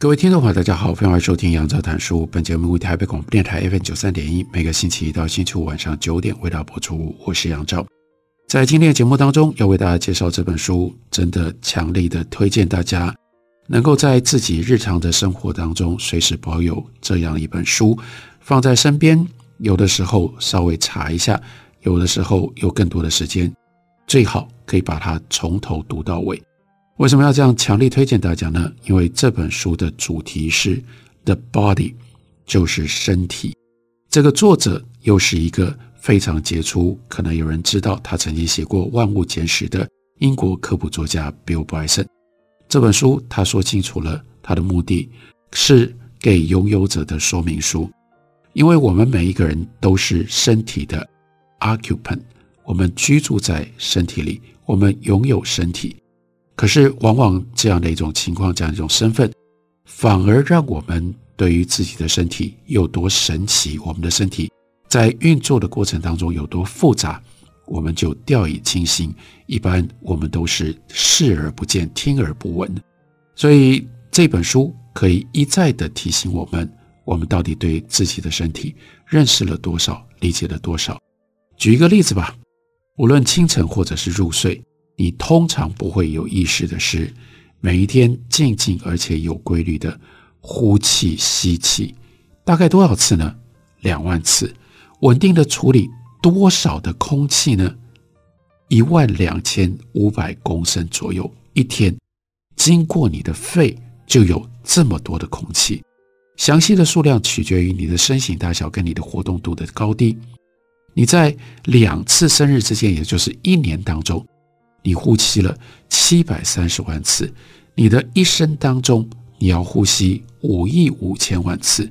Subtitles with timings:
[0.00, 2.24] 各位听众朋友，大家好，欢迎收听杨照谈书。
[2.26, 7.12] 本节目为台北广播电台 FM 九三点一，每个星期一到星期五晚上九点为大家播出。
[7.26, 7.84] 我是杨照，
[8.46, 13.12] 在今天的节目当中，要为大家介绍这本书，真的强力的推荐大家
[13.66, 17.98] 能够在自己日常的生活当中随时保有这样一本书
[18.38, 19.26] 放在身边。
[19.58, 21.42] 有的时候稍微查一下，
[21.82, 23.52] 有的时候有更多的时间，
[24.06, 26.40] 最好可以把它从头读到尾。
[26.98, 28.72] 为什么要这样强力推荐大家呢？
[28.84, 30.82] 因为这本书的主题是
[31.24, 31.94] The Body，
[32.44, 33.56] 就是身体。
[34.10, 42.04] 这个作者又是一个非常杰出，可能有人知道他曾经写过《万物简史》的英国科普作家 Bill Bryson。
[42.68, 45.08] 这本书他说清楚了，他的目的
[45.52, 47.88] 是给拥有者的说明书，
[48.54, 51.08] 因为我们每一个人都是身体的
[51.60, 52.22] occupant，
[52.64, 55.94] 我们居住在身体里，我们拥有身体。
[56.58, 59.32] 可是，往往这样的一种情况，这样一种身份，
[59.84, 64.50] 反而让我们对于自己的身体有多神奇，我们的身体
[64.88, 67.22] 在运作的过程当中有多复杂，
[67.64, 69.14] 我们就掉以轻心。
[69.46, 72.68] 一般我们都是视而不见，听而不闻。
[73.36, 76.68] 所以这本书可以一再的提醒我们：
[77.04, 78.74] 我们到底对自己的身体
[79.06, 81.00] 认识了多少，理解了多少？
[81.56, 82.34] 举一个例子吧，
[82.96, 84.60] 无论清晨或者是入睡。
[84.98, 87.14] 你通常不会有意识的是，
[87.60, 89.98] 每一天静静而且有规律的
[90.40, 91.94] 呼气吸气，
[92.44, 93.34] 大概多少次呢？
[93.80, 94.52] 两万次。
[95.02, 95.88] 稳定的处理
[96.20, 97.72] 多少的空气呢？
[98.66, 101.96] 一万两千五百公升左右一天，
[102.56, 105.80] 经过你的肺就有这么多的空气。
[106.36, 110.18] 详细的数量取决于你的身形大小跟你的活动度的高低。
[110.92, 111.36] 你在
[111.66, 114.26] 两次生日之间，也就是一年当中。
[114.88, 115.54] 你呼吸了
[115.90, 117.30] 七百三十万次，
[117.74, 119.06] 你的一生当中
[119.36, 121.86] 你要呼吸五亿五千万次。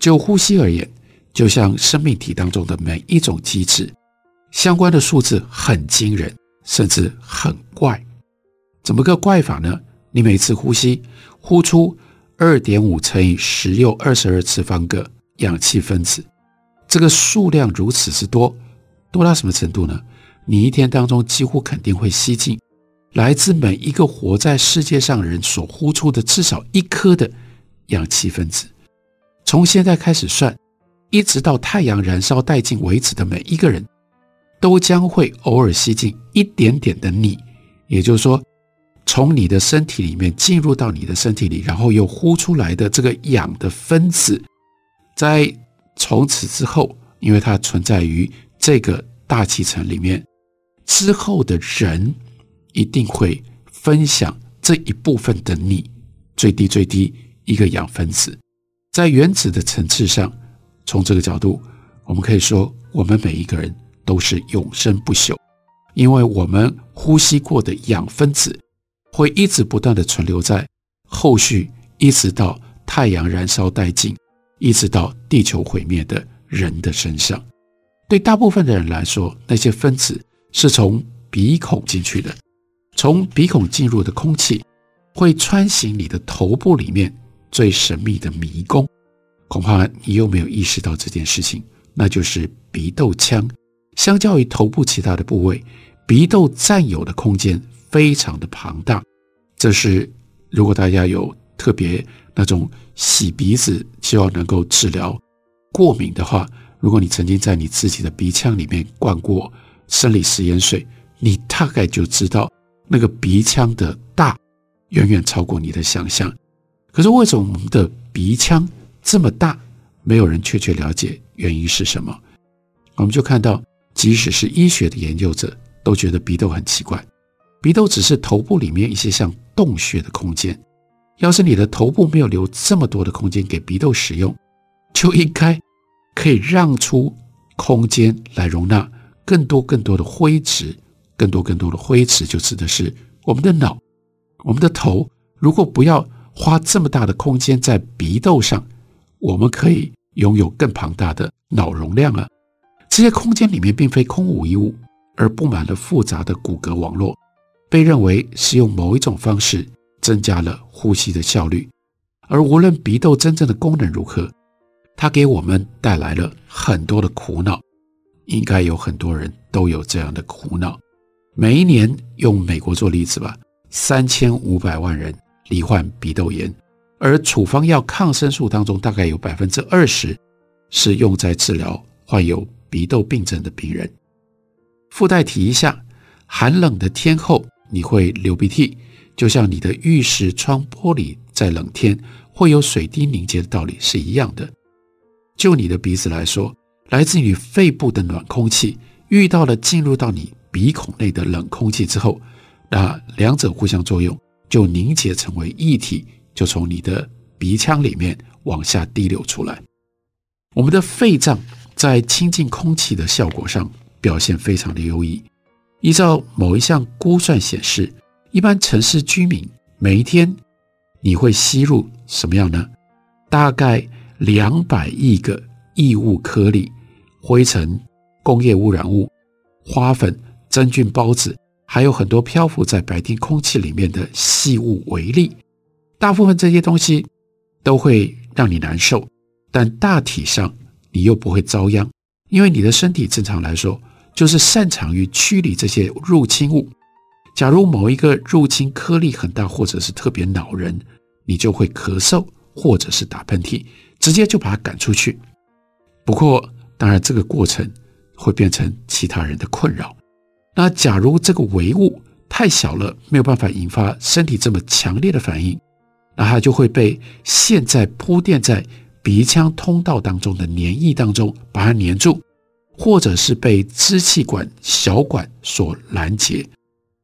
[0.00, 0.90] 就呼吸而言，
[1.32, 3.88] 就像生命体当中的每一种机制，
[4.50, 8.04] 相关的数字很惊人，甚至很怪。
[8.82, 9.80] 怎么个怪法呢？
[10.10, 11.00] 你每次呼吸
[11.40, 11.96] 呼出
[12.36, 16.24] 二点五乘以十又二十二次方个氧气分子，
[16.88, 18.52] 这个数量如此之多，
[19.12, 20.02] 多到什么程度呢？
[20.46, 22.58] 你一天当中几乎肯定会吸进
[23.12, 27.28] 来自每一个活在世界上人所呼出的至少一颗的
[27.88, 28.66] 氧气分子。
[29.44, 30.56] 从现在开始算，
[31.10, 33.84] 一直到太阳燃烧殆尽为止的每一个人，
[34.60, 37.38] 都将会偶尔吸进一点点的你。
[37.88, 38.42] 也就是说，
[39.06, 44.42] 从你的身体里面进入到你的身体里，然后又呼出来的这个氧的分子，
[45.16, 45.52] 在
[45.96, 50.22] 从此之后，因为它存在于这个大气层里面。
[50.86, 52.14] 之后的人
[52.72, 55.90] 一定会分享这一部分的你，
[56.36, 57.12] 最低最低
[57.44, 58.36] 一个氧分子，
[58.92, 60.32] 在原子的层次上，
[60.86, 61.60] 从这个角度，
[62.04, 63.74] 我们可以说，我们每一个人
[64.04, 65.36] 都是永生不朽，
[65.94, 68.58] 因为我们呼吸过的氧分子
[69.12, 70.66] 会一直不断地存留在
[71.08, 74.16] 后续，一直到太阳燃烧殆尽，
[74.58, 77.42] 一直到地球毁灭的人的身上。
[78.08, 80.20] 对大部分的人来说，那些分子。
[80.58, 82.34] 是从鼻孔进去的，
[82.96, 84.64] 从鼻孔进入的空气
[85.14, 87.14] 会穿行你的头部里面
[87.52, 88.88] 最神秘的迷宫，
[89.48, 91.62] 恐怕你又没有意识到这件事情，
[91.92, 93.46] 那就是鼻窦腔。
[93.96, 95.62] 相较于头部其他的部位，
[96.06, 97.60] 鼻窦占有的空间
[97.90, 99.02] 非常的庞大。
[99.58, 100.10] 这是
[100.48, 102.02] 如果大家有特别
[102.34, 105.20] 那种洗鼻子，希望能够治疗
[105.70, 106.48] 过敏的话，
[106.80, 109.52] 如果你曾经在你自己的鼻腔里面灌过。
[109.88, 110.86] 生理食盐水，
[111.18, 112.50] 你大概就知道
[112.88, 114.36] 那个鼻腔的大
[114.90, 116.32] 远远超过你的想象。
[116.92, 118.66] 可是为什么我们的鼻腔
[119.02, 119.58] 这么大？
[120.02, 122.16] 没有人确切了解原因是什么。
[122.94, 123.60] 我们就看到，
[123.92, 127.04] 即使是医学的研究者都觉得鼻窦很奇怪。
[127.60, 130.58] 鼻窦只是头部里面一些像洞穴的空间。
[131.18, 134.34] 要是你的头部没有留这么多的空间给鼻窦使用，
[134.94, 135.60] 就应该
[136.14, 137.12] 可以让出
[137.56, 138.88] 空间来容纳。
[139.26, 140.74] 更多更多的灰质，
[141.16, 142.94] 更多更多的灰质，就指的是
[143.24, 143.76] 我们的脑，
[144.44, 148.64] 我们的头，如果不要花这么大的空间在鼻窦上，
[149.18, 152.28] 我们可以拥有更庞大的脑容量啊！
[152.88, 154.72] 这些空间里面并非空无一物，
[155.16, 157.14] 而布满了复杂的骨骼网络，
[157.68, 159.66] 被认为是用某一种方式
[160.00, 161.68] 增加了呼吸的效率。
[162.28, 164.30] 而无论鼻窦真正的功能如何，
[164.96, 167.60] 它给我们带来了很多的苦恼。
[168.26, 170.78] 应该有很多人都有这样的苦恼。
[171.34, 173.36] 每一年用美国做例子吧，
[173.70, 175.14] 三千五百万人
[175.48, 176.52] 罹患鼻窦炎，
[176.98, 180.16] 而处方药抗生素当中大概有百分之二十
[180.70, 183.90] 是用在治疗患有鼻窦病症的病人。
[184.90, 185.78] 附带提一下，
[186.24, 188.78] 寒冷的天后你会流鼻涕，
[189.14, 191.98] 就像你的浴室窗玻璃在冷天
[192.32, 194.48] 会有水滴凝结的道理是一样的。
[195.36, 196.54] 就你的鼻子来说，
[196.90, 198.78] 来自于肺部的暖空气
[199.08, 202.20] 遇到了进入到你鼻孔内的冷空气之后，
[202.70, 204.16] 那两者互相作用，
[204.48, 206.04] 就凝结成为液体，
[206.34, 209.60] 就从你的鼻腔里面往下滴流出来。
[210.54, 211.38] 我们的肺脏
[211.74, 215.22] 在清净空气的效果上表现非常的优异。
[215.80, 217.92] 依照某一项估算显示，
[218.30, 219.46] 一般城市居民
[219.78, 220.34] 每一天
[221.02, 222.66] 你会吸入什么样呢？
[223.28, 223.86] 大概
[224.18, 225.40] 两百亿个
[225.74, 226.72] 异物颗粒、
[227.26, 227.80] 灰尘、
[228.22, 229.10] 工业污染物、
[229.64, 230.16] 花粉。
[230.48, 231.36] 真菌孢子，
[231.66, 235.36] 还有很多漂浮在白天空气里面的细物微粒，
[235.98, 237.04] 大部分这些东西
[237.62, 239.06] 都会让你难受，
[239.50, 240.54] 但大体上
[240.92, 241.86] 你又不会遭殃，
[242.30, 243.78] 因为你的身体正常来说
[244.14, 246.66] 就是擅长于驱离这些入侵物。
[247.34, 250.80] 假如某一个入侵颗粒很大，或者是特别恼人，
[251.26, 252.24] 你就会咳嗽
[252.54, 253.66] 或者是打喷嚏，
[253.98, 255.18] 直接就把它赶出去。
[256.06, 257.70] 不过，当然这个过程
[258.16, 259.96] 会变成其他人的困扰。
[260.54, 265.58] 那假如这个微物太小了，没有办法引发身体这么强烈的反应，
[266.16, 268.64] 那它就会被现在铺垫在
[269.02, 272.20] 鼻腔通道当中的黏液当中把它黏住，
[272.76, 276.44] 或者是被支气管小管所拦截。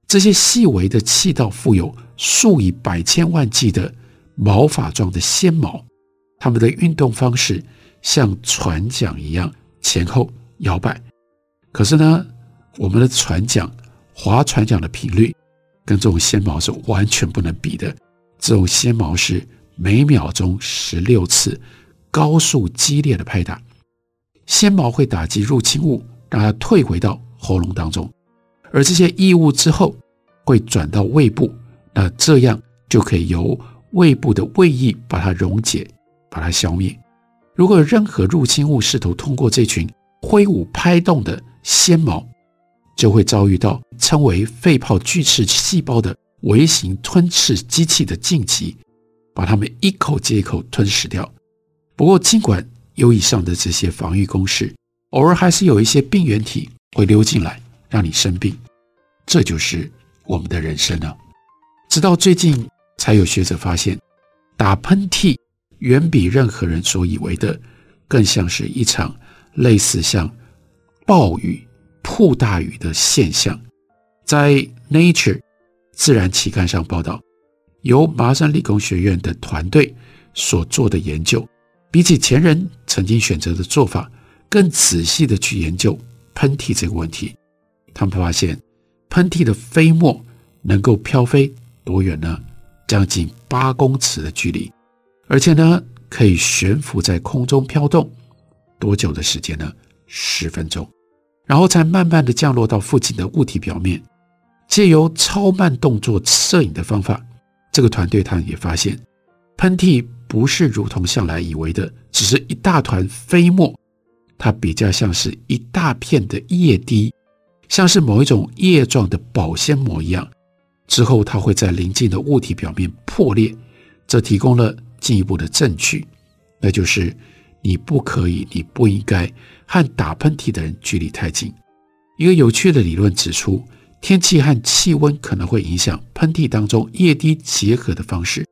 [0.08, 3.92] 这些细微的气道附有数以百千万计的
[4.34, 5.84] 毛发状的纤毛，
[6.38, 7.62] 它们的运动方式
[8.02, 9.52] 像船桨一样
[9.82, 10.98] 前后摇摆。
[11.70, 12.26] 可是呢，
[12.78, 13.70] 我们的船桨
[14.14, 15.34] 划船桨的频率
[15.84, 17.94] 跟这种纤毛是完全不能比的。
[18.38, 19.46] 这种纤毛是
[19.76, 21.60] 每秒钟十六次
[22.10, 23.60] 高速激烈的拍打，
[24.46, 28.10] 纤毛会打击入侵物，让它退回到喉咙当中，
[28.70, 29.94] 而这些异物之后
[30.44, 31.52] 会转到胃部，
[31.94, 33.58] 那这样就可以由
[33.92, 35.88] 胃部的胃液把它溶解，
[36.30, 36.98] 把它消灭。
[37.62, 39.88] 如果任何入侵物试图通过这群
[40.20, 42.26] 挥舞拍动的纤毛，
[42.96, 48.76] 就会遭遇到称为肺泡巨噬细胞的微型吞噬机器的进击，
[49.32, 51.32] 把它们一口接一口吞噬掉。
[51.94, 54.74] 不过，尽管有以上的这些防御工事，
[55.10, 58.58] 偶尔还是有一些病原体会溜进来，让你生病。
[59.24, 59.88] 这就是
[60.24, 61.16] 我们的人生啊！
[61.88, 62.68] 直到最近，
[62.98, 63.96] 才有学者发现，
[64.56, 65.36] 打喷嚏
[65.82, 67.58] 远比任何人所以为的
[68.08, 69.14] 更像是一场
[69.54, 70.28] 类似像
[71.06, 71.62] 暴雨。
[72.04, 73.58] 瀑大雨的现象，
[74.24, 74.54] 在
[74.90, 75.34] 《Nature》
[75.92, 77.22] 自然期刊上报道，
[77.82, 79.94] 由麻省理工学院的团队
[80.34, 81.48] 所做的研究，
[81.92, 84.10] 比起前人曾经选择的做法，
[84.48, 85.96] 更仔细的去研究
[86.34, 87.32] 喷嚏这个问题。
[87.94, 88.60] 他们发现，
[89.08, 90.22] 喷嚏的飞沫
[90.60, 91.50] 能够飘飞
[91.84, 92.36] 多远呢？
[92.88, 94.70] 将近八公尺的距离，
[95.28, 98.10] 而且呢，可以悬浮在空中飘动
[98.78, 99.72] 多久的时间呢？
[100.06, 100.88] 十分钟。
[101.44, 104.00] 然后才慢慢的降落到附近的物体表面，
[104.68, 107.20] 借由超慢动作摄影的方法，
[107.72, 108.98] 这个团队他们也发现，
[109.56, 113.76] 喷嚏不是如同向来以为的，只是一大团飞沫，
[114.38, 117.12] 它比较像是一大片的液滴，
[117.68, 120.26] 像是某一种液状的保鲜膜一样，
[120.86, 123.54] 之后它会在临近的物体表面破裂，
[124.06, 126.06] 这提供了进一步的证据，
[126.62, 127.14] 那就是。
[127.64, 129.32] 你不可以，你不应该
[129.66, 131.54] 和打喷嚏的人距离太近。
[132.18, 133.62] 一个有趣的理论指出，
[134.00, 138.44] 天气和气温可能会影响喷嚏当中液滴结合的方式。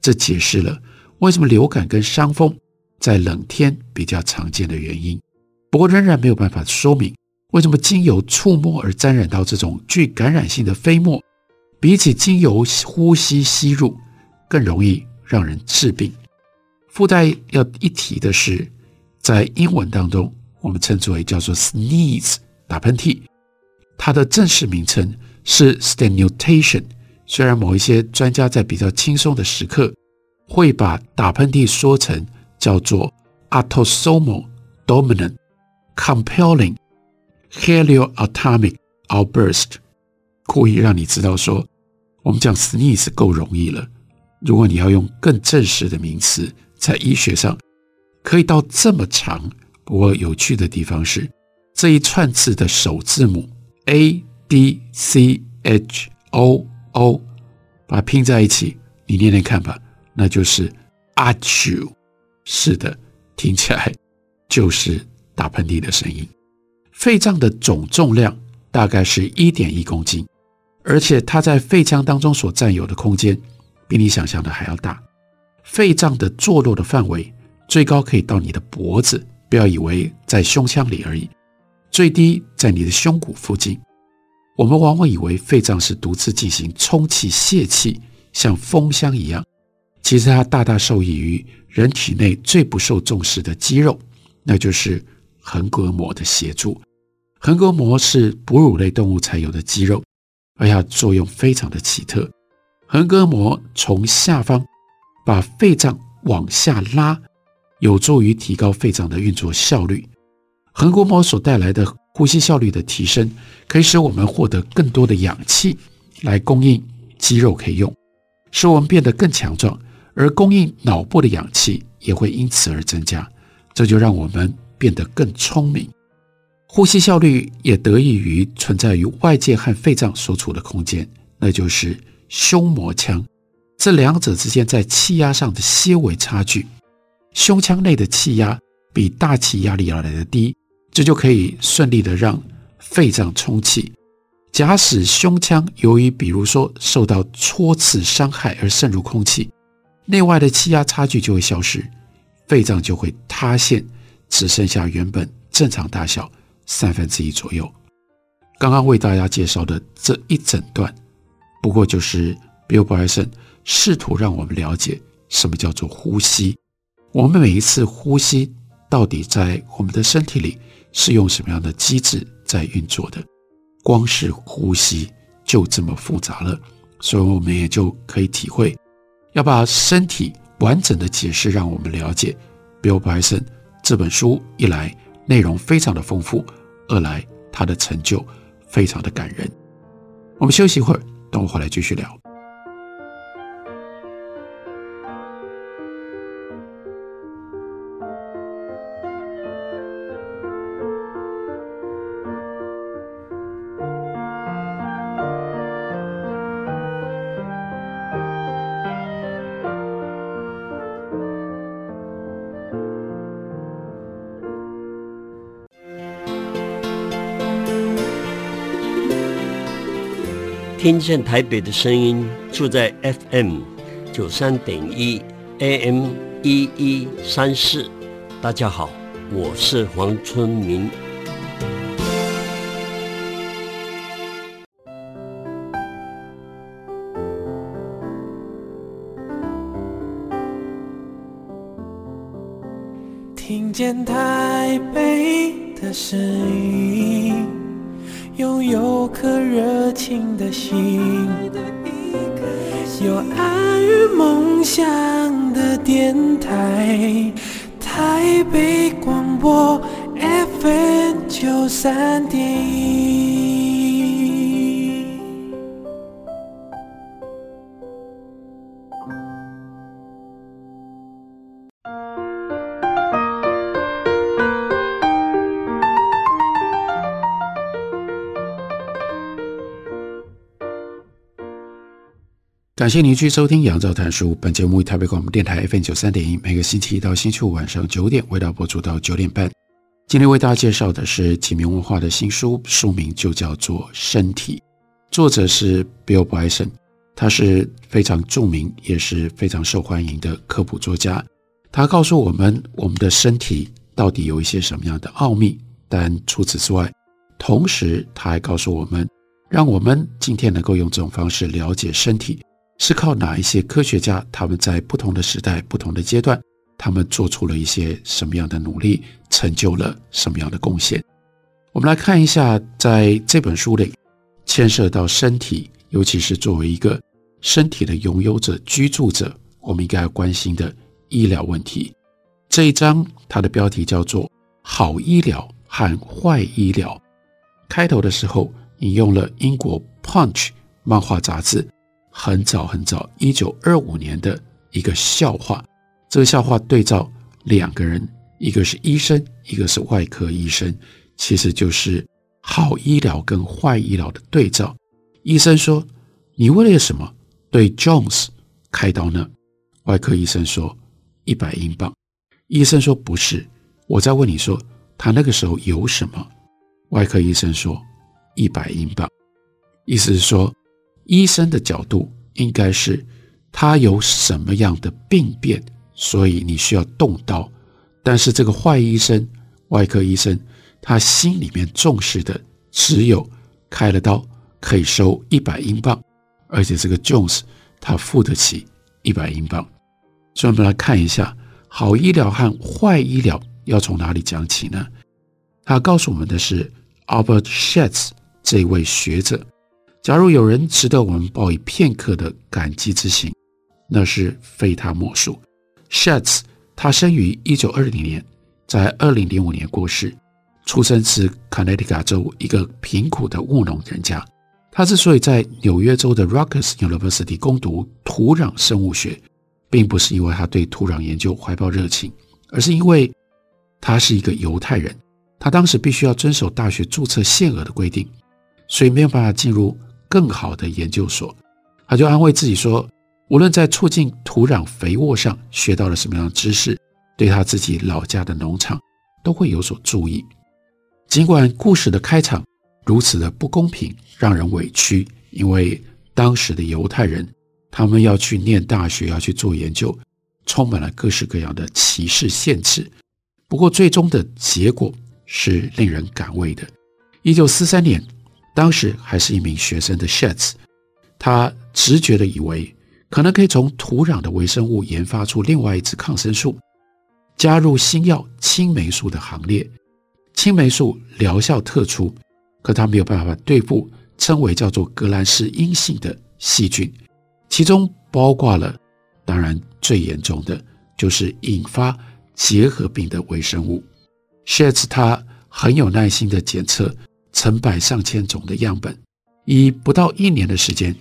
[0.00, 0.80] 这解释了
[1.18, 2.56] 为什么流感跟伤风
[2.98, 5.20] 在冷天比较常见的原因。
[5.70, 7.14] 不过，仍然没有办法说明
[7.52, 11.22] 为什么经由触摸而沾染到这种具感染性的飞沫，
[11.78, 13.94] 比起经由呼吸吸入
[14.48, 16.12] 更容易让人致病。
[16.88, 18.66] 附带要一提的是，
[19.20, 23.20] 在英文当中，我们称之为叫做 sneeze 打喷嚏，
[23.98, 25.14] 它的正式名称
[25.44, 26.84] 是 stentation，
[27.26, 29.92] 虽然某一些专家在比较轻松的时刻，
[30.48, 32.26] 会把打喷嚏说成
[32.58, 33.12] 叫做
[33.50, 34.46] autosomal
[34.86, 35.34] dominant
[35.96, 36.76] compelling
[37.52, 38.76] helioatomic
[39.08, 39.74] outburst，
[40.46, 41.66] 故意让你知道说，
[42.22, 43.86] 我们讲 sneeze 够容易了。
[44.40, 47.56] 如果你要用更正式的名词，在医学上
[48.22, 49.50] 可以到这么长。
[49.84, 51.30] 不过有趣的地方是，
[51.74, 53.48] 这一串字的首字母
[53.86, 57.20] A D C H O O，
[57.86, 58.76] 把它拼在一起，
[59.06, 59.78] 你念念看吧，
[60.14, 60.72] 那就是
[61.14, 61.86] 阿丘。
[62.44, 62.96] 是的，
[63.36, 63.92] 听起来
[64.48, 65.00] 就是
[65.34, 66.28] 打喷嚏的声音。
[66.92, 68.36] 肺脏的总重量
[68.70, 70.26] 大概是一点一公斤，
[70.82, 73.36] 而且它在肺腔当中所占有的空间
[73.88, 75.02] 比你想象的还要大。
[75.64, 77.32] 肺脏的坐落的范围
[77.68, 79.26] 最高可以到你的脖子。
[79.48, 81.30] 不要以为在胸腔里而已，
[81.92, 83.78] 最低在你的胸骨附近。
[84.56, 88.00] 我们往往以为肺脏是独自进行充气泄气，
[88.32, 89.44] 像风箱一样。
[90.02, 93.96] 其实它大大受益于人体内最不受重视的肌肉，
[94.42, 95.00] 那就是
[95.40, 96.80] 横膈膜的协助。
[97.38, 100.02] 横膈膜是哺乳类动物才有的肌肉，
[100.58, 102.28] 而且作用非常的奇特。
[102.86, 104.64] 横膈膜从下方
[105.24, 107.20] 把肺脏往下拉。
[107.80, 110.02] 有助于提高肺脏的运作效率。
[110.72, 113.30] 横膈膜所带来的呼吸效率的提升，
[113.68, 115.76] 可以使我们获得更多的氧气
[116.22, 116.82] 来供应
[117.18, 117.94] 肌肉可以用，
[118.50, 119.78] 使我们变得更强壮，
[120.14, 123.30] 而供应脑部的氧气也会因此而增加，
[123.74, 125.86] 这就让我们变得更聪明。
[126.66, 131.06] 呼吸效率也得益于存在于外界和肺脏所处的空间，
[131.38, 131.94] 那就是
[132.28, 133.24] 胸膜腔，
[133.78, 136.66] 这两者之间在气压上的些微差距。
[137.32, 138.58] 胸腔内的气压
[138.92, 140.56] 比大气压力要来的低，
[140.90, 142.42] 这就可以顺利的让
[142.78, 143.92] 肺脏充气。
[144.52, 149.50] 假使胸腔由于比如说受到戳刺伤害而渗入空气，
[150.06, 151.86] 内外的气压差距就会消失，
[152.48, 153.84] 肺脏就会塌陷，
[154.30, 156.30] 只剩下原本正常大小
[156.64, 157.70] 三分之一左右。
[158.58, 160.94] 刚刚为大家介绍的这一整段，
[161.66, 162.32] 不过就是
[162.68, 163.26] Bill Bryson
[163.64, 166.56] 试图让我们了解什么叫做呼吸。
[167.10, 168.54] 我们每一次呼吸，
[168.88, 170.60] 到底在我们的身体里
[170.92, 173.20] 是用什么样的机制在运作的？
[173.82, 175.10] 光是呼吸
[175.44, 176.56] 就这么复杂了，
[177.00, 178.78] 所以我们也就可以体会，
[179.32, 182.36] 要把身体完整的解释让我们了解。
[182.80, 183.42] Bill Bryson
[183.82, 184.96] 这本书一来
[185.26, 186.44] 内容非常的丰富，
[186.86, 188.24] 二来他的成就
[188.68, 189.50] 非常的感人。
[190.38, 191.02] 我们休息一会儿，
[191.36, 192.25] 等我回来继续聊。
[220.86, 223.58] 听见台北的声音，住在 FM
[224.12, 225.20] 九三点一
[225.58, 226.10] AM
[226.44, 227.90] 一一三四。
[228.40, 228.88] 大家好，
[229.32, 230.88] 我是黄春明。
[243.34, 245.52] 听见台北
[245.82, 247.44] 的声音。
[248.36, 249.40] 拥有颗
[249.86, 251.28] 热情的心，
[253.04, 254.82] 有爱与梦想
[255.52, 257.32] 的电台，
[257.78, 259.80] 台北广播
[260.60, 262.42] FM 九三点
[282.76, 284.32] 感谢您继续收听《杨照谈书》。
[284.38, 289.50] 本节目为台北广播电台 FM 九三点一，每个星期一到星期五晚上九点，为大家播出到九点半。
[290.08, 294.56] 今天为大家介绍的是启明文化的新书，书名就叫做《身体》，
[295.10, 296.68] 作者是 Bill Bryson，
[297.14, 301.24] 他是非常著名也是非常受欢迎的科普作家。
[301.72, 305.58] 他告诉我们，我们的身体到底有一些什么样的奥秘。
[305.88, 306.92] 但除此之外，
[307.38, 309.08] 同时他还告诉我们，
[309.48, 312.38] 让我们今天能够用这种方式了解身体。
[312.78, 314.24] 是靠哪一些科学家？
[314.30, 316.40] 他们在不同的时代、不同的阶段，
[316.76, 321.02] 他们做出了一些什么样的努力，成就了什么样的贡献？
[321.72, 323.92] 我们来看一下，在这本书里
[324.44, 327.00] 牵涉到身体，尤其是作为一个
[327.40, 330.74] 身体的拥有者、居住者，我们应该要关心的
[331.08, 331.94] 医疗问题。
[332.48, 334.30] 这一章它的标题叫做
[334.62, 337.00] “好医疗和坏医疗”。
[337.68, 340.48] 开头的时候引用了英国《Punch》
[340.84, 341.66] 漫画杂志
[342.18, 345.62] 很早很早一九二五年的一个笑话。
[346.08, 347.12] 这个笑话对照
[347.44, 348.08] 两个人，
[348.38, 350.74] 一个是医生，一个是外科医生，
[351.18, 352.04] 其实就是
[352.40, 354.74] 好医疗跟坏医疗的对照。
[355.24, 355.86] 医生说
[356.36, 357.14] ：“你为了什么
[357.50, 358.28] 对 Jones
[358.72, 359.28] 开刀呢？”
[359.84, 360.74] 外科医生说
[361.24, 361.92] ：“一百英镑。”
[362.48, 363.46] 医生说：“不是，
[363.86, 364.58] 我在问你说
[364.96, 366.26] 他那个时候有什么？”
[366.90, 367.78] 外科医生说
[368.36, 369.06] ：“一百英镑。”
[369.84, 370.50] 意思是说，
[371.06, 373.04] 医生的角度应该是
[373.50, 375.62] 他有什么样的病变，
[375.94, 377.50] 所以你需要动刀。
[378.04, 379.26] 但是这个坏医生，
[379.68, 380.38] 外科医生，
[380.80, 383.28] 他心里面重视的只有
[383.70, 384.24] 开了刀。
[384.58, 386.02] 可以收一百英镑，
[386.48, 387.42] 而且这个 Jones
[387.78, 388.66] 他付得起
[389.02, 389.64] 一百英镑。
[390.34, 391.36] 所以我们来看一下，
[391.68, 394.84] 好医疗和坏医疗要从哪里讲起呢？
[395.62, 396.72] 他告诉我们的是
[397.06, 398.08] Albert Shatz
[398.42, 399.40] 这位学者。
[400.06, 403.34] 假如有人值得我们报以片刻的感激之情，
[403.90, 405.36] 那是非他莫属。
[405.90, 406.42] Schatz
[406.76, 408.24] 他生于一九二零年，
[408.68, 410.16] 在二零零五年过世，
[410.64, 414.24] 出生自 Connecticut 州一个贫苦的务农人家。
[414.70, 419.20] 他之所以在纽约州的 Rutgers University 攻读土壤生物学，
[419.68, 422.12] 并不是因为他对土壤研究怀抱热情，
[422.50, 423.12] 而是因为
[423.80, 424.96] 他是一个犹太人。
[425.40, 428.08] 他当时必须要遵守大学注册限额的规定，
[428.68, 429.76] 所以没有办法进入
[430.08, 431.34] 更好的研究所。
[431.86, 432.88] 他就安慰自己说，
[433.28, 436.78] 无论在促进土壤肥沃上学到了什么样的知识，
[437.16, 438.80] 对他自己老家的农场
[439.22, 440.24] 都会有所注意。
[441.08, 442.44] 尽管故事的开场
[442.84, 445.80] 如此的不公平，让人委屈，因为
[446.14, 447.26] 当时的犹太人，
[447.70, 449.96] 他们要去念大学，要去做研究，
[450.46, 452.90] 充满了各式各样的歧视限制。
[453.48, 454.92] 不过，最终的结果
[455.24, 456.66] 是令人感慰的。
[457.22, 458.02] 一九四三年，
[458.56, 460.52] 当时还是一名学生的 Schatz，
[461.18, 462.74] 他直觉地以为，
[463.10, 466.58] 可能可以从土壤的微生物研发出另外一支抗生素，
[467.36, 469.68] 加入新药青霉素的行列。
[470.32, 472.12] 青霉素疗效特殊。
[472.62, 473.88] 可他没有办法对付
[474.18, 476.92] 称为叫做革兰氏阴性的细菌，
[477.48, 478.74] 其中包括了，
[479.24, 480.60] 当然最严重的
[480.98, 481.96] 就是引发
[482.34, 483.80] 结核病的微生物。
[484.46, 486.92] Schatz 他很有耐心地检测
[487.36, 488.96] 成百上千种的样本，
[489.44, 490.96] 以不到一年的时间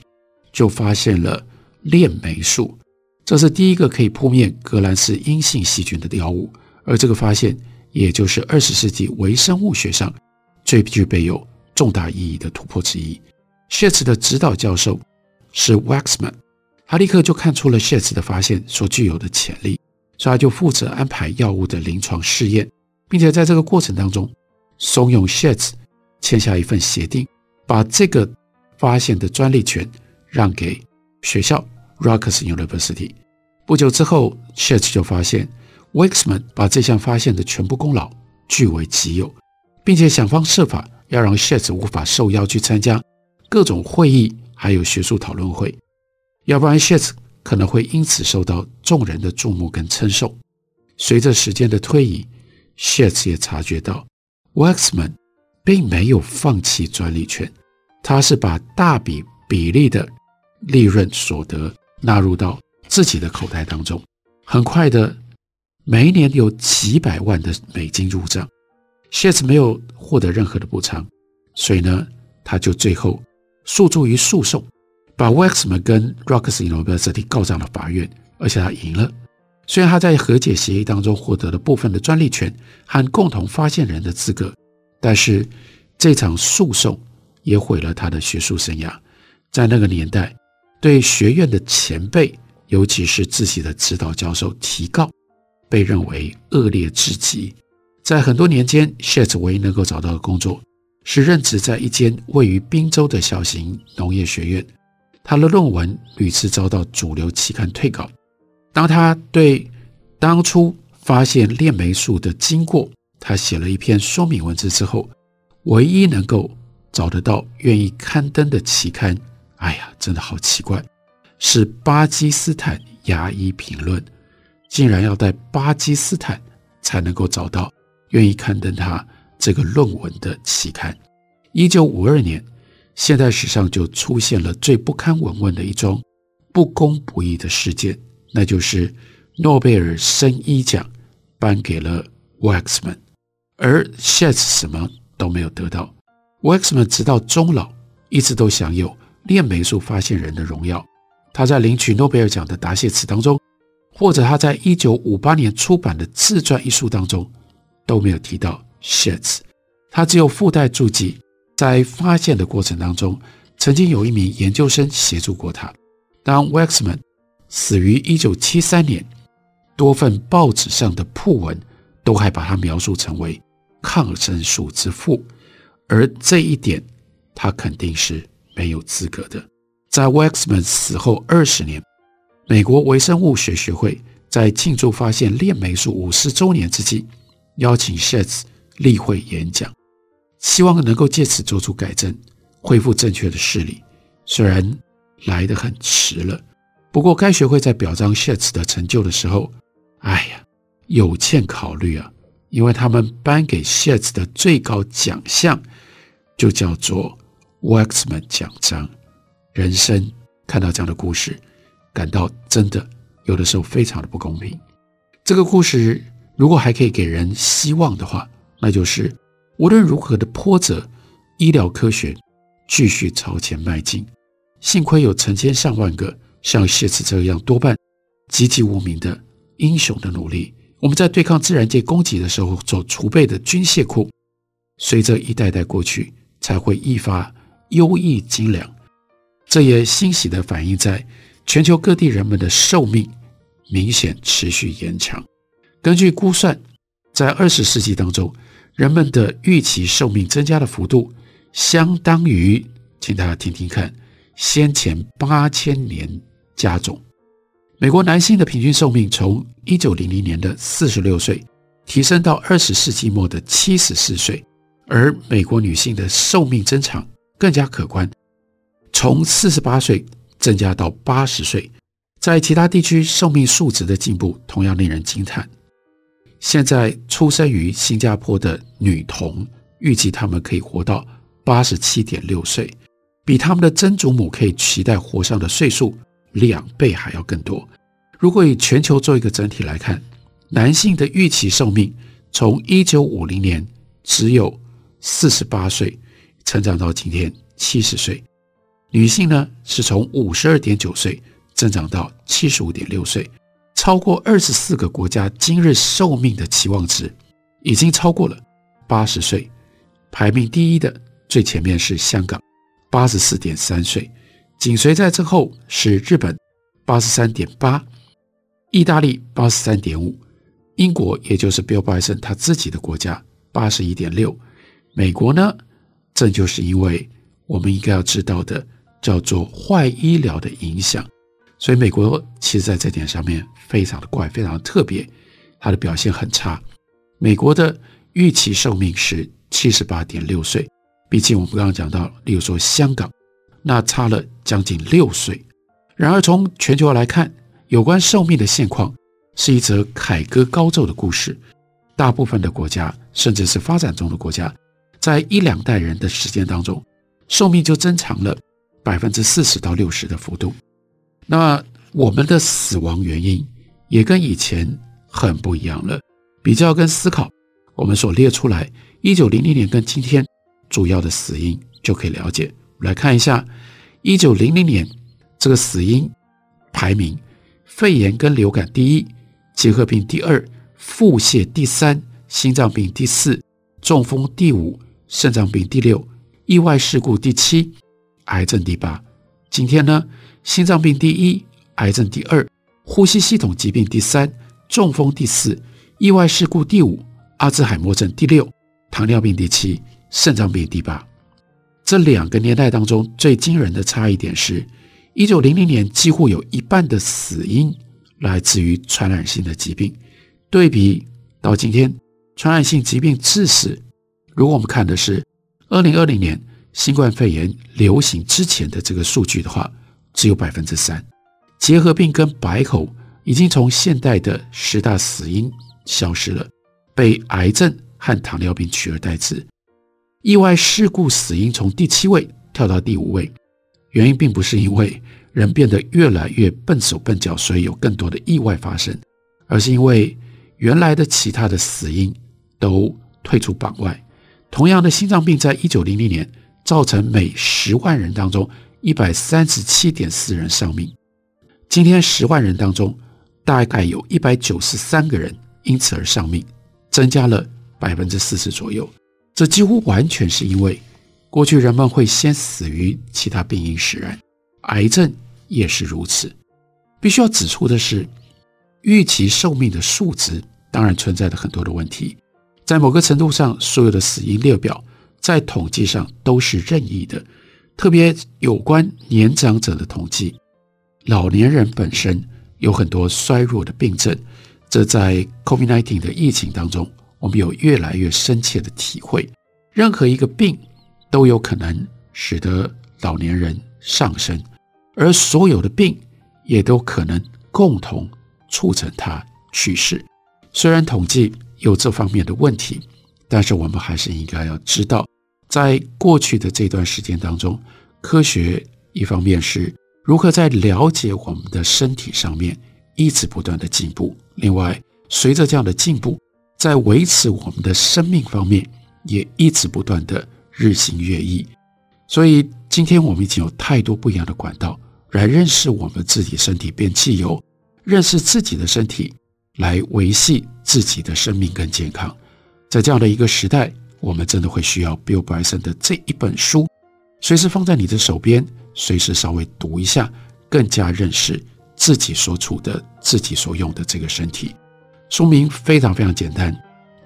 [0.52, 1.42] 就发现了
[1.84, 2.78] 链霉素，
[3.24, 6.52] 这是第一个可以扑灭革兰氏阴性细菌的药物，
[6.84, 7.58] 而这个发现
[7.94, 10.14] 也就是二十世纪微生物学上
[10.66, 11.42] 最具备有。
[11.74, 13.20] 重大意义的突破之一。
[13.70, 14.98] Schatz 的指导教授
[15.52, 16.32] 是 Waxman，
[16.88, 19.78] 他立刻就看出了 Schatz 的发现所具有的潜力，
[20.18, 22.66] 所以他就负责安排药物的临床试验，
[23.10, 24.32] 并且在这个过程当中
[24.78, 25.72] 怂恿 Schatz
[26.26, 27.24] 签下一份协定，
[27.68, 28.28] 把这个
[28.80, 29.88] 发现的专利权
[30.28, 30.82] 让给
[31.22, 31.64] 学校
[32.00, 33.12] Rutgers University。
[33.68, 35.48] 不久之后 s h e t 就发现
[35.94, 38.10] Waxman 把这项发现的全部功劳
[38.48, 39.32] 据为己有，
[39.84, 40.90] 并且想方设法。
[41.10, 43.00] 要让 s h e t 无法受邀去参加
[43.48, 45.78] 各种会议，还有学术讨论会，
[46.46, 50.36] 要不然 s h e t 可能会因此受到众人的注目跟称颂。
[50.98, 52.26] 随着时间的推移
[52.76, 54.04] s h e t 也察觉到
[54.56, 55.12] Waxman
[55.66, 57.52] 并没有放弃专利权，
[58.04, 60.08] 他是把大笔比例的
[60.62, 64.02] 利润所得纳入到自己的口袋当中。
[64.46, 65.14] 很快的，
[65.84, 68.48] 每一年有几百万的美金入账。
[69.10, 71.06] 谢茨没有获得任何的补偿，
[71.56, 72.06] 所以呢，
[72.44, 73.22] 他就最后
[73.64, 74.64] 诉诸于诉讼，
[75.16, 79.10] 把 Waxman 跟 Rocks University 告上了法院，而且他赢了。
[79.68, 82.54] 虽然他在和解协议当中获得了部分的专利权
[82.86, 84.54] 和共同发现人的资格，
[85.06, 85.48] 但是
[86.00, 87.00] 这场诉讼
[87.44, 88.92] 也毁了他的学术生涯。
[89.52, 90.36] 在那个年代，
[90.82, 92.34] 对学院的前辈，
[92.70, 95.08] 尤其是自己的指导教授提告，
[95.70, 97.54] 被认为恶劣至极。
[98.04, 100.60] 在很多年间，Schatz 唯一能够找到的工作
[101.04, 104.66] 是任职在一间位于宾州的小型农业学院。
[105.24, 108.10] 他的论文屡次遭到主流期刊退稿。
[108.74, 109.70] 当他对
[110.18, 112.90] 当初发现链霉素的经过，
[113.20, 115.10] 他写了一篇说明文字之后，
[115.64, 116.50] 唯一能够
[116.92, 119.18] 找得到愿意刊登的期刊，
[119.58, 120.84] 哎呀，真的好奇怪，
[121.40, 124.04] 是巴基斯坦牙医评论，
[124.70, 126.42] 竟然要在巴基斯坦
[126.82, 127.72] 才能够找到。
[128.12, 129.06] 愿意刊登他
[129.38, 130.96] 这个论文的期刊。
[131.52, 132.42] 一九五二年，
[132.94, 136.02] 现代史上就出现了最不堪闻问的一桩
[136.54, 137.98] 不公不义的事件，
[138.32, 138.94] 那就是
[139.38, 140.90] 诺贝尔生医奖
[141.40, 142.06] 颁给了
[142.40, 142.96] Waxman，
[143.58, 145.94] 而 Shetz 什么都没有得到。
[146.42, 147.72] Waxman 直到终老
[148.10, 150.86] 一直都享有链霉素发现人的荣耀。
[151.34, 153.40] 他在领取诺贝尔奖的答谢词当中，
[153.94, 157.30] 或者他在一九五八年出版的自传一书当中，
[157.86, 159.40] 都没有提到 Shetz。
[159.92, 161.18] 他只有附带注记，
[161.58, 163.20] 在发现的过程当中，
[163.58, 165.74] 曾经有一名研究生协助过他。
[166.24, 167.00] 当 Waxman
[167.50, 169.06] 死于一九七三年，
[169.76, 171.58] 多份报纸上的訃闻
[172.06, 173.42] 都还把它描述成为
[173.82, 175.22] 抗生素之父，
[175.90, 176.82] 而这一点
[177.34, 178.24] 他肯定是
[178.56, 179.44] 没有资格的。
[179.90, 181.84] 在 Waxman 死后二十年，
[182.48, 187.06] 美国微生物学学会在庆祝发现链霉素五十周年之际，
[187.58, 188.46] 邀请 s h e t s
[188.78, 189.74] 例会演讲。
[190.40, 192.16] 希望能够借此做出改正，
[192.62, 193.82] 恢复正确的视力。
[194.26, 194.78] 虽然
[195.26, 196.40] 来得很迟了，
[196.92, 199.52] 不过该学会在表彰 s h e t s 的成就的时候，
[200.00, 200.45] 哎呀，
[200.88, 202.12] 有欠考虑啊，
[202.50, 205.62] 因为他们颁给 Shetz 的最高奖项
[206.38, 207.18] 就叫做
[207.62, 208.90] Waxman 奖章。
[209.54, 210.12] 人生
[210.48, 211.40] 看到这样的故事，
[211.94, 212.88] 感到真的
[213.26, 214.60] 有的时候非常的不公平。
[215.24, 216.04] 这个故事
[216.36, 219.16] 如果还可以给人希望的话，那就是。
[219.58, 220.86] 无论如何的波折，
[221.38, 222.14] 医疗科学
[222.68, 224.06] 继续朝前迈进。
[224.60, 227.78] 幸亏有成千上万个像谢茨这样多半
[228.28, 229.18] 籍籍无名的
[229.56, 234.10] 英雄的努力，我们在对抗自然界攻击的时候所储备的军械库，
[234.78, 237.34] 随着一代代过去，才会愈发
[237.70, 238.76] 优异精良。
[239.48, 241.06] 这也欣喜地反映在
[241.46, 243.10] 全球各地人们的寿命
[243.70, 245.24] 明显持续延长。
[245.82, 246.60] 根据估算，
[247.14, 248.34] 在二十世纪当中，
[248.74, 251.14] 人们的预期寿命增加的幅度，
[251.54, 252.66] 相当于，
[253.00, 253.94] 请大家听听看，
[254.36, 256.22] 先前八千年
[256.56, 257.00] 加总。
[257.86, 261.46] 美国男性的平均寿命从一九零零年的四十六岁，
[261.86, 264.44] 提升到二十世纪末的七十四岁，
[264.88, 268.10] 而美国女性的寿命增长更加可观，
[268.92, 270.04] 从四十八岁
[270.40, 271.70] 增加到八十岁。
[272.20, 275.48] 在其他地区，寿命数值的进步同样令人惊叹。
[276.40, 279.46] 现在出生于新加坡的女童，
[279.78, 281.06] 预计她们可以活到
[281.44, 282.68] 八十七点六岁，
[283.24, 285.96] 比他们的曾祖母可以期待活上的岁数
[286.36, 287.68] 两倍还要更多。
[288.18, 290.02] 如果以全球做一个整体来看，
[290.50, 291.94] 男性的预期寿命
[292.32, 293.66] 从一九五零年
[294.04, 294.58] 只有
[295.02, 295.98] 四十八岁，
[296.46, 298.24] 成长到今天七十岁；
[298.92, 301.22] 女性呢，是从五十二点九岁
[301.54, 303.30] 增长到七十五点六岁。
[303.76, 307.14] 超过二十四个国家今日寿命的期望值
[307.62, 308.38] 已经超过了
[308.88, 309.50] 八十岁，
[310.12, 310.96] 排名第一的
[311.28, 312.42] 最前面是香港，
[312.90, 314.10] 八十四点三岁，
[314.60, 316.36] 紧随在之后是日本，
[316.86, 317.84] 八十三点八，
[318.72, 320.18] 意大利八十三点五，
[320.76, 324.36] 英国也就是 Bill Bryson 他自己的国家八十一点六，
[324.94, 325.56] 美国呢，
[326.14, 327.08] 这就是因为
[327.46, 328.66] 我们应该要知道的
[329.02, 331.08] 叫做坏医疗的影响。
[331.58, 335.08] 所以美国其实在这点上面非常的怪，非常的特别，
[335.60, 336.62] 它的表现很差。
[337.18, 337.76] 美国的
[338.14, 340.68] 预期寿命是七十八点六岁，
[341.10, 343.10] 毕竟我们刚刚讲到，例如说香港，
[343.68, 345.44] 那差了将近六岁。
[345.96, 347.34] 然而从全球来看，
[347.70, 348.94] 有关寿命的现况
[349.36, 351.36] 是一则凯歌高奏的故事。
[351.96, 354.54] 大部分的国家，甚至是发展中的国家，
[355.00, 356.84] 在一两代人的时间当中，
[357.28, 358.38] 寿命就增长了
[358.84, 360.54] 百分之四十到六十的幅度。
[361.26, 363.44] 那我们的死亡原因
[363.90, 366.00] 也跟以前很不一样了。
[366.44, 367.28] 比较跟思考，
[367.74, 368.70] 我们所列出来，
[369.02, 370.24] 一九零零年跟今天
[370.70, 372.54] 主要的死因就可以了解。
[372.80, 373.46] 来看一下，
[374.02, 374.88] 一九零零年
[375.40, 376.10] 这个死因
[376.74, 377.18] 排名：
[377.66, 379.06] 肺炎跟流感第一，
[379.56, 380.44] 结核病第二，
[380.76, 383.42] 腹泻第三，心脏病第四，
[383.82, 386.06] 中风第五，肾脏病第六，
[386.46, 387.72] 意外事故第七，
[388.26, 389.02] 癌症第八。
[389.50, 390.04] 今天呢？
[390.44, 391.44] 心脏病第一，
[391.76, 392.48] 癌症第二，
[392.84, 394.32] 呼吸系统疾病第三，
[394.68, 395.60] 中风第四，
[395.98, 397.04] 意外事故第五，
[397.38, 398.48] 阿兹海默症第六，
[398.92, 401.04] 糖尿病第七，肾脏病第八。
[401.86, 404.66] 这两个年代当中最惊人的差异点是，
[405.14, 407.74] 一九零零年几乎有一半的死因
[408.20, 409.96] 来自于传染性的疾病，
[410.50, 411.06] 对比
[411.40, 411.94] 到今天，
[412.36, 413.80] 传染性疾病致死，
[414.36, 415.24] 如果我们看的是
[415.70, 416.42] 二零二零年
[416.74, 419.72] 新冠肺炎流行之前的这个数据的话。
[420.18, 421.06] 只有百分之三，
[421.60, 422.88] 结核病跟白喉
[423.26, 425.52] 已经从现代的十大死因
[425.84, 426.48] 消失了，
[426.96, 429.46] 被癌症和糖尿病取而代之。
[430.26, 433.32] 意外事故死因从第七位跳到第五位，
[433.92, 435.00] 原因并不是因为
[435.32, 439.00] 人变得越来越笨手笨脚，所以有更多的意外发生，
[439.46, 440.18] 而是因为
[440.58, 442.12] 原来的其他的死因
[442.58, 444.04] 都退出榜外。
[444.50, 446.28] 同样的，心脏病在一九零零年
[446.66, 448.50] 造成每十万人当中
[448.82, 450.92] 一百三十七点四人丧命。
[451.70, 452.98] 今天十万人当中，
[453.44, 456.44] 大概有一百九十三个人因此而丧命，
[456.90, 457.46] 增加了
[457.78, 458.90] 百分之四十左右。
[459.36, 460.82] 这几乎完全是因为
[461.30, 464.18] 过去人们会先死于其他病因使然，
[464.62, 465.14] 癌症
[465.50, 466.34] 也是如此。
[467.02, 468.08] 必须要指出的是，
[468.84, 472.16] 预期寿命的数值当然存在着很多的问题。
[472.66, 474.82] 在某个程度上，所有的死因列表
[475.20, 477.22] 在统计上都是任意的，
[477.76, 480.34] 特别有关年长者的统计，
[481.08, 482.24] 老年人本身
[482.60, 484.18] 有很多衰弱的病症，
[484.70, 486.90] 这在 COVID-19 的疫情当中。
[487.26, 489.28] 我们有越来越深切的体会，
[489.72, 490.56] 任何一个病
[491.10, 494.40] 都有可能使得老年人丧生，
[494.94, 496.00] 而所有的病
[496.44, 498.08] 也都可能共同
[498.48, 500.06] 促成他去世。
[500.54, 502.80] 虽然统计有这方面的问题，
[503.28, 505.04] 但是我们还是应该要知道，
[505.50, 507.60] 在过去的这段时间当中，
[508.02, 512.56] 科学一方面是如何在了解我们的身体上面
[512.96, 516.22] 一直不断的进步，另外随着这样的进步。
[516.58, 518.68] 在维持我们的生命方面，
[519.04, 521.46] 也一直不断的日新月异。
[522.08, 524.80] 所以今天我们已经有太多不一样的管道
[525.12, 527.44] 来认识我们自己身体，变汽油
[527.84, 529.14] 认识自己的身体
[529.58, 532.16] 来维系自己的生命跟健康。
[532.70, 536.68] 在这样的一个时代，我们真的会需要 Bill Bryson 的这一本书，
[537.22, 540.12] 随时放在你的手边，随时稍微读一下，
[540.50, 541.42] 更加认识
[541.76, 544.56] 自己所处的、自己所用的这个身体。
[545.16, 546.54] 书名非常非常简单，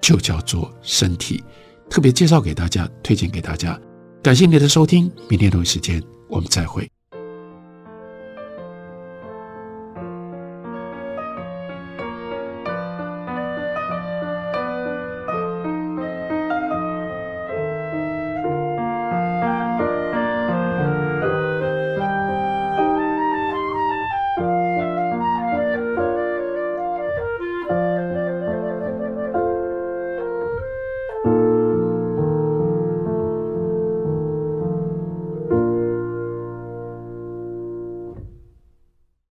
[0.00, 1.40] 就叫做“身体”，
[1.88, 3.80] 特别介绍给大家，推荐给大家。
[4.20, 6.90] 感谢你的收听，明天同一时间我们再会。